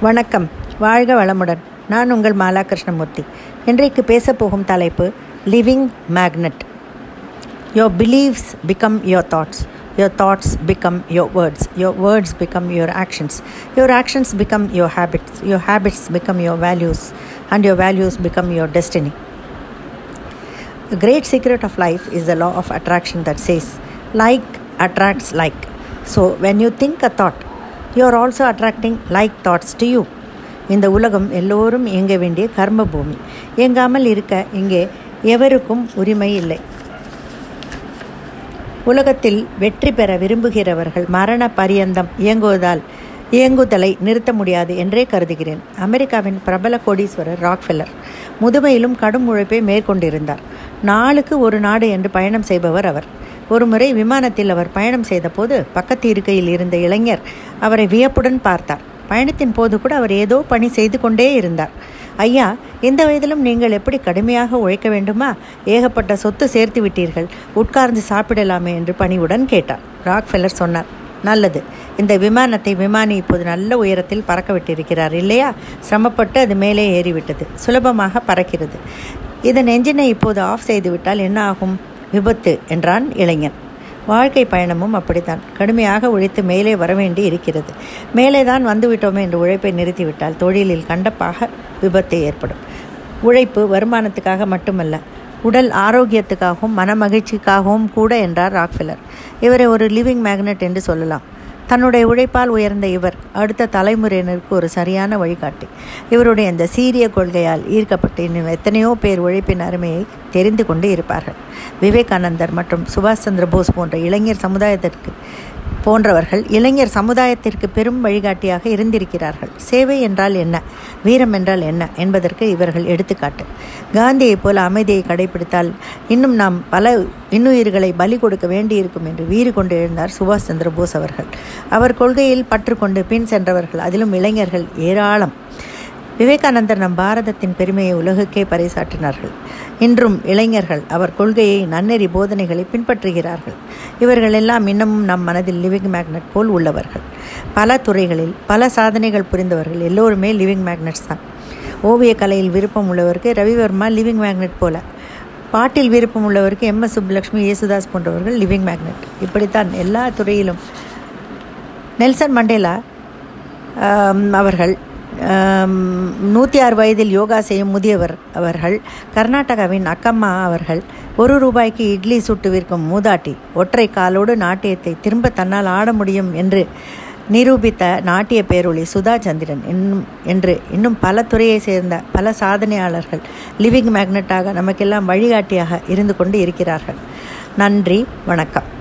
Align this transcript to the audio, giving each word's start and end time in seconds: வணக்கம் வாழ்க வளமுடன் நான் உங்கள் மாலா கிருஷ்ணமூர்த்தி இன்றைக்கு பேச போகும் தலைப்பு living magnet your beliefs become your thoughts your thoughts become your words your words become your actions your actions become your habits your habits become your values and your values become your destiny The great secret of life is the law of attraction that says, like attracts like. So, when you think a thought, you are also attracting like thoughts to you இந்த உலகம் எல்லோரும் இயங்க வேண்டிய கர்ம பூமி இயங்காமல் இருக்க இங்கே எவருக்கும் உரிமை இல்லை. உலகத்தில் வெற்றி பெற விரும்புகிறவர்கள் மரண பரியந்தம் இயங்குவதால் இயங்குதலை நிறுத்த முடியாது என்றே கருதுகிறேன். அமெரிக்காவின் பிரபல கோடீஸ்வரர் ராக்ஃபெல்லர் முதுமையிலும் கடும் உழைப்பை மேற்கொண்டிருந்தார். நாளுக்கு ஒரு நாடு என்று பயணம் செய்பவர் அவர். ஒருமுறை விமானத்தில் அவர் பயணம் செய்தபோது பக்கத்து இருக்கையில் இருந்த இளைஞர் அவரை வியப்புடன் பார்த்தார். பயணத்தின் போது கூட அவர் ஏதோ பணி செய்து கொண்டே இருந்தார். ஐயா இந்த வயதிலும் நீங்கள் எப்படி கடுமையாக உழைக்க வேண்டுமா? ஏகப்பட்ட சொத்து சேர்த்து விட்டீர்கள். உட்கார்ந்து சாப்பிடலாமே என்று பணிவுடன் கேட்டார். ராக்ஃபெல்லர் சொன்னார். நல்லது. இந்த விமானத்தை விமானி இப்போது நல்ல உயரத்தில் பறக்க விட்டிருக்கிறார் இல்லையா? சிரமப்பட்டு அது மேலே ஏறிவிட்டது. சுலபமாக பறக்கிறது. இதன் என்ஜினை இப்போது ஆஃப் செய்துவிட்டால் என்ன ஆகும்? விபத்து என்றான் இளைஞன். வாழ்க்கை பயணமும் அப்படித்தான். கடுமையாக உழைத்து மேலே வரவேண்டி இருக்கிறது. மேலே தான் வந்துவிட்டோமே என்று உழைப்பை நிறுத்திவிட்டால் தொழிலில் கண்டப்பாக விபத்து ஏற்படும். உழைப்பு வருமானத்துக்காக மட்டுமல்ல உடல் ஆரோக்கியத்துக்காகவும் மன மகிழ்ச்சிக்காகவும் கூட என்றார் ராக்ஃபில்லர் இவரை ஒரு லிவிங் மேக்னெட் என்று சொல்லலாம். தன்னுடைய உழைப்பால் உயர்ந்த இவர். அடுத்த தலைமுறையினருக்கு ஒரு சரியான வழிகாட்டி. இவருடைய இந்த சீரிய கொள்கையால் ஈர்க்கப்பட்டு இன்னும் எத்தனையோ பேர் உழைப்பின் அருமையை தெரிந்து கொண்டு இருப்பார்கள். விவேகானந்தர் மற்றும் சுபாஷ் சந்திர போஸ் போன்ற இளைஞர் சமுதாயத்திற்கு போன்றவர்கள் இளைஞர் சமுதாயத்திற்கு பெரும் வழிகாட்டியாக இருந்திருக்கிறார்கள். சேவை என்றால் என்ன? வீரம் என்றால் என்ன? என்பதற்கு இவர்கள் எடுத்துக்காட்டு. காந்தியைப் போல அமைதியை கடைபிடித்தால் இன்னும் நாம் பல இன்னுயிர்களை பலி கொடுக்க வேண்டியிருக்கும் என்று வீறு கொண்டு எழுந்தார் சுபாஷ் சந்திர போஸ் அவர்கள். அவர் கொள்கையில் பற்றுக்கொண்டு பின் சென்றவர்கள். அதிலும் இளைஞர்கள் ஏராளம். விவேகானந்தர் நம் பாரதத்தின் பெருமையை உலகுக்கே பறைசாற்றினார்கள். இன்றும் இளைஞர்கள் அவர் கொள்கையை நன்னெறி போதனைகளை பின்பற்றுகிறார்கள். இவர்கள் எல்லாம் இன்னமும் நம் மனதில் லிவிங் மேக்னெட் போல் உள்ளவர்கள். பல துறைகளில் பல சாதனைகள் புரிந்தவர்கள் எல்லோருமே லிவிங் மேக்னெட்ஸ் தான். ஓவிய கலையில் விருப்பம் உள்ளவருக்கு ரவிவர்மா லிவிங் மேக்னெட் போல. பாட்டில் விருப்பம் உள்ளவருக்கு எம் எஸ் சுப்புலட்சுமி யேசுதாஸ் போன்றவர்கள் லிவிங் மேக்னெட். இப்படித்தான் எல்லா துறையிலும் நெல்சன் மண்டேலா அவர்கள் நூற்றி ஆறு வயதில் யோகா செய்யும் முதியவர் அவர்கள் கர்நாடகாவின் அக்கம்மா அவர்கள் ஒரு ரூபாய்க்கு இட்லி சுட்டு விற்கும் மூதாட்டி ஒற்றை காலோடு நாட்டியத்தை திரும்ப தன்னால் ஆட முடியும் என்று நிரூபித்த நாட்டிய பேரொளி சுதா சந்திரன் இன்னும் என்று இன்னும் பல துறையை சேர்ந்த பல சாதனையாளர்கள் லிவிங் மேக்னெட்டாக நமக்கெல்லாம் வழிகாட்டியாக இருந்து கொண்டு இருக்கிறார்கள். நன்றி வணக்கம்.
வணக்கம் 0.00 0.46
வாழ்க 0.78 1.14
வளமுடன் 1.14 1.62
நான் 1.88 2.12
உங்கள் 2.12 2.36
மாலா 2.40 2.62
கிருஷ்ணமூர்த்தி 2.70 3.22
இன்றைக்கு 3.66 4.02
பேச 4.02 4.32
போகும் 4.32 4.64
தலைப்பு 4.64 5.06
living 5.46 5.86
magnet 6.14 6.62
your 7.74 7.92
beliefs 7.96 8.48
become 8.66 8.98
your 9.12 9.28
thoughts 9.34 9.62
your 9.96 10.14
thoughts 10.22 10.52
become 10.70 10.98
your 11.08 11.30
words 11.36 11.68
your 11.76 11.96
words 12.06 12.34
become 12.42 12.68
your 12.70 12.94
actions 13.02 13.38
your 13.76 13.94
actions 14.00 14.34
become 14.36 14.66
your 14.72 14.92
habits 14.96 15.38
your 15.42 15.64
habits 15.68 16.04
become 16.12 16.42
your 16.48 16.60
values 16.60 17.04
and 17.50 17.66
your 17.66 17.80
values 17.84 18.18
become 18.22 18.52
your 18.58 18.74
destiny 18.78 19.12
The 20.88 20.96
great 20.96 21.26
secret 21.26 21.64
of 21.64 21.78
life 21.78 22.12
is 22.12 22.26
the 22.26 22.36
law 22.36 22.54
of 22.54 22.70
attraction 22.70 23.24
that 23.24 23.40
says, 23.40 23.64
like 24.14 24.44
attracts 24.78 25.32
like. 25.34 25.60
So, 26.04 26.36
when 26.36 26.60
you 26.60 26.70
think 26.72 27.02
a 27.02 27.10
thought, 27.10 27.34
you 27.95 28.03
are 28.09 28.17
also 28.19 28.43
attracting 28.49 28.97
like 29.15 29.37
thoughts 29.45 29.73
to 29.77 29.87
you 29.93 30.01
இந்த 30.73 30.91
உலகம் 30.91 31.25
எல்லோரும் 31.39 31.85
இயங்க 31.93 32.13
வேண்டிய 32.17 32.45
கர்ம 32.57 32.85
பூமி 32.91 33.15
இயங்காமல் 33.55 34.05
இருக்க 34.05 34.43
இங்கே 34.59 34.81
எவருக்கும் 35.33 35.83
உரிமை 35.95 36.29
இல்லை. 36.35 36.59
உலகத்தில் 38.91 39.39
வெற்றி 39.59 39.91
பெற 39.91 40.11
விரும்புகிறவர்கள் 40.17 41.07
மரண 41.15 41.49
பரியந்தம் 41.59 42.09
இயங்குவதால் 42.19 42.83
இயங்குதலை 43.31 43.91
நிறுத்த 43.99 44.31
முடியாது 44.33 44.73
என்றே 44.83 45.03
கருதுகிறேன். 45.05 45.61
அமெரிக்காவின் 45.79 46.39
பிரபல 46.45 46.79
கோடீஸ்வரர் 46.85 47.43
ராக்ஃபெல்லர் 47.47 47.91
முதுமையிலும் 48.41 48.95
கடும் 49.03 49.27
உழைப்பை 49.27 49.61
மேற்கொண்டிருந்தார். 49.61 50.41
நாளுக்கு 50.81 51.35
ஒரு 51.39 51.59
நாடு 51.59 51.89
என்று 51.89 52.09
பயணம் 52.09 52.49
செய்பவர் 52.51 52.85
அவர். 52.85 53.07
ஒருமுறை 53.53 53.87
விமானத்தில் 53.93 54.53
அவர் 54.53 54.69
பயணம் 54.77 55.07
செய்தபோது 55.09 55.55
பக்கத்து 55.73 56.07
இருக்கையில் 56.09 56.47
இருந்த 56.47 56.75
இளைஞர் 56.77 57.23
அவரை 57.59 57.85
வியப்புடன் 57.93 58.39
பார்த்தார். 58.41 58.83
பயணத்தின் 59.09 59.55
போது 59.57 59.75
கூட 59.81 59.93
அவர் 59.95 60.13
ஏதோ 60.23 60.37
பணி 60.51 60.67
செய்து 60.77 60.97
கொண்டே 60.99 61.27
இருந்தார். 61.33 61.73
ஐயா 62.25 62.47
இந்த 62.81 63.01
வயதிலும் 63.07 63.43
நீங்கள் 63.47 63.75
எப்படி 63.77 63.97
கடுமையாக 63.97 64.57
உழைக்க 64.57 64.89
வேண்டுமா? 64.89 65.29
ஏகப்பட்ட 65.65 66.15
சொத்து 66.15 66.47
சேர்த்து 66.55 66.79
விட்டீர்கள். 66.85 67.27
உட்கார்ந்து 67.53 68.01
சாப்பிடலாமே 68.09 68.73
என்று 68.79 68.93
பணிவுடன் 68.93 69.45
கேட்டார். 69.45 69.83
ராக்ஃபெல்லர் 70.05 70.59
சொன்னார். 70.61 70.89
நல்லது. 71.23 71.59
இந்த 71.97 72.13
விமானத்தை 72.17 72.75
விமானி 72.75 73.15
இப்போது 73.15 73.43
நல்ல 73.43 73.77
உயரத்தில் 73.77 74.27
பறக்க 74.29 74.51
விட்டிருக்கிறார் 74.53 75.13
இல்லையா? 75.13 75.49
சிரமப்பட்டு 75.79 76.39
அது 76.39 76.55
மேலே 76.55 76.85
ஏறிவிட்டது. 76.97 77.45
சுலபமாக 77.55 78.21
பறக்கிறது. 78.27 78.77
இதன் 79.41 79.67
என்ஜினை 79.67 80.07
இப்போது 80.15 80.41
ஆஃப் 80.41 80.67
செய்துவிட்டால் 80.67 81.25
என்ன 81.27 81.39
ஆகும்? 81.43 81.75
விபத்து 82.11 82.59
என்றான் 82.67 83.15
இளைஞன். 83.15 83.57
வாழ்க்கை 84.07 84.47
பயணமும் 84.51 84.97
அப்படித்தான். 84.99 85.41
கடுமையாக 85.57 86.09
உழைத்து 86.09 86.43
மேலே 86.43 86.75
வரவேண்டி 86.75 87.23
இருக்கிறது. 87.23 87.73
மேலே 88.13 88.43
தான் 88.43 88.67
வந்துவிட்டோமே 88.67 89.21
என்று 89.21 89.39
உழைப்பை 89.39 89.73
நிறுத்திவிட்டால் 89.73 90.37
தொழிலில் 90.37 90.85
கண்டப்பாக 90.87 91.49
விபத்து 91.81 92.21
ஏற்படும். 92.21 92.61
உழைப்பு 93.21 93.75
வருமானத்துக்காக 93.75 94.45
மட்டுமல்ல 94.45 94.99
உடல் 95.41 95.69
ஆரோக்கியத்துக்காகவும் 95.69 96.75
மன 96.79 96.95
மகிழ்ச்சிக்காகவும் 96.95 97.93
கூட 97.93 98.17
என்றார் 98.17 98.53
ராக்ஃபில்லர் 98.53 99.01
இவரை 99.41 99.65
ஒரு 99.65 99.85
லிவிங் 99.87 100.23
மேக்னெட் 100.23 100.59
என்று 100.59 100.81
சொல்லலாம். 100.81 101.21
தன்னுடைய 101.71 102.07
உழைப்பால் 102.07 102.53
உயர்ந்த 102.55 102.87
இவர். 102.87 103.15
அடுத்த 103.33 103.67
தலைமுறையினருக்கு 103.71 104.49
ஒரு 104.49 104.69
சரியான 104.69 105.17
வழிகாட்டி. 105.17 105.67
இவருடைய 106.09 106.49
இந்த 106.49 106.65
சீரிய 106.65 107.05
கொள்கையால் 107.15 107.63
ஈர்க்கப்பட்டு 107.75 108.23
இன்னும் 108.23 108.47
எத்தனையோ 108.47 108.97
பேர் 109.01 109.19
உழைப்பின் 109.19 109.59
அருமையை 109.59 110.05
தெரிந்து 110.31 110.65
கொண்டு 110.65 110.89
இருப்பார்கள். 110.89 111.37
விவேகானந்தர் 111.81 112.51
மற்றும் 112.51 112.83
சுபாஷ் 112.95 113.23
சந்திர 113.25 113.45
போஸ் 113.45 113.71
போன்ற 113.75 113.97
இளைஞர் 113.97 114.43
சமுதாயத்திற்கு 114.45 115.11
போன்றவர்கள் 115.83 116.45
இளைஞர் 116.47 116.91
சமுதாயத்திற்கு 116.93 117.67
பெரும் 117.73 118.01
வழிகாட்டியாக 118.01 118.69
இருந்திருக்கிறார்கள். 118.69 119.49
சேவை 119.55 120.01
என்றால் 120.01 120.33
என்ன? 120.33 120.61
வீரம் 121.03 121.33
என்றால் 121.33 121.61
என்ன? 121.61 121.89
என்பதற்கு 121.95 122.49
இவர்கள் 122.49 122.85
எடுத்துக்காட்டு. 122.85 123.43
காந்தியைப் 123.93 124.41
போல 124.41 124.61
அமைதியை 124.61 125.03
கடைபிடித்தால் 125.07 125.71
இன்னும் 126.07 126.35
நாம் 126.35 126.69
பல 126.69 126.99
இன்னுயிர்களை 127.31 127.93
பலி 127.97 128.17
கொடுக்க 128.17 128.47
வேண்டியிருக்கும் 128.47 129.05
என்று 129.05 129.25
வீறு 129.25 129.53
கொண்டு 129.53 129.89
எழுந்தார் 129.89 130.09
சுபாஷ் 130.19 130.47
சந்திர 130.47 130.69
போஸ் 130.69 130.95
அவர்கள். 130.95 131.25
அவர் 131.69 131.93
கொள்கையில் 131.93 132.45
பற்றுக்கொண்டு 132.45 133.03
பின் 133.03 133.25
சென்றவர்கள். 133.25 133.79
அதிலும் 133.79 134.13
இளைஞர்கள் 134.13 134.65
ஏராளம். 134.77 135.33
விவேகானந்தர் 136.21 136.81
நம் 136.81 136.97
பாரதத்தின் 136.99 137.53
பெருமையை 137.59 137.93
உலகுக்கே 137.99 138.41
பறைசாற்றினார்கள். 138.49 139.31
இன்றும் 139.85 140.17
இளைஞர்கள் 140.31 140.81
அவர் 140.95 141.13
கொள்கையை 141.19 141.59
நன்னெறி 141.73 142.07
போதனைகளை 142.15 142.63
பின்பற்றுகிறார்கள். 142.73 143.55
இவர்கள் 144.03 144.35
எல்லாம் 144.39 144.65
இன்னமும் 144.71 145.05
நம் 145.09 145.23
மனதில் 145.29 145.61
லிவிங் 145.63 145.89
மேக்னெட் 145.95 146.27
போல் 146.33 146.51
உள்ளவர்கள். 146.57 147.05
பல 147.57 147.77
துறைகளில் 147.87 148.33
பல 148.51 148.69
சாதனைகள் 148.77 149.29
புரிந்தவர்கள் 149.31 149.81
எல்லோருமே 149.89 150.31
லிவிங் 150.41 150.65
மேக்னெட்ஸ் 150.67 151.07
தான். 151.07 151.23
ஓவிய 151.89 152.11
கலையில் 152.21 152.51
விருப்பம் 152.57 152.89
உள்ளவருக்கு 152.91 153.29
ரவிவர்மா 153.39 153.87
லிவிங் 153.97 154.21
மேக்னெட் 154.25 154.61
போல. 154.61 154.75
பாட்டில் 155.55 155.91
விருப்பம் 155.95 156.25
உள்ளவருக்கு 156.27 156.65
எம் 156.73 156.83
எஸ் 156.85 156.95
சுப்புலட்சுமி 156.97 157.41
யேசுதாஸ் 157.47 157.91
போன்றவர்கள் 157.93 158.37
லிவிங் 158.43 158.67
மேக்னெட். 158.69 159.01
இப்படித்தான் 159.25 159.71
எல்லா 159.83 160.05
துறையிலும் 160.19 160.61
நெல்சன் 162.01 162.37
மண்டேலா 162.37 162.77
அவர்கள் 164.41 164.73
நூற்றி 166.33 166.59
ஆறு 166.59 166.75
வயதில் 166.75 167.09
யோகா 167.09 167.41
செய்யும் 167.41 167.69
முதியவர் 167.69 168.15
அவர்கள் 168.33 168.81
கர்நாடகாவின் 169.15 169.87
அக்கம்மா 169.93 170.43
அவர்கள் 170.43 170.81
ஒரு 171.17 171.39
ரூபாய்க்கு 171.39 171.91
இட்லி 171.91 172.19
சுட்டு 172.19 172.49
விற்கும் 172.49 172.85
மூதாட்டி 172.91 173.35
ஒற்றை 173.53 173.89
காலோடு 173.89 174.35
நாட்டியத்தை 174.35 174.95
திரும்ப 175.01 175.29
தன்னால் 175.29 175.65
ஆட 175.65 175.93
முடியும் 175.93 176.33
என்று 176.33 176.63
நிரூபித்த 177.29 178.01
நாட்டிய 178.03 178.43
பேரொளி 178.49 178.85
சுதா 178.93 179.19
சந்திரன் 179.19 179.63
இன்னும் 179.69 180.05
என்று 180.23 180.59
இன்னும் 180.71 180.99
பல 180.99 181.23
துறையை 181.23 181.59
சேர்ந்த 181.59 182.01
பல 182.11 182.33
சாதனையாளர்கள் 182.39 183.21
லிவிங் 183.59 183.93
மேக்னெட்டாக 183.97 184.53
நமக்கெல்லாம் 184.53 185.05
வழிகாட்டியாக 185.05 185.81
இருந்து 185.87 186.15
கொண்டு 186.15 186.39
இருக்கிறார்கள். 186.39 186.95
நன்றி 187.57 188.05
வணக்கம். 188.25 188.80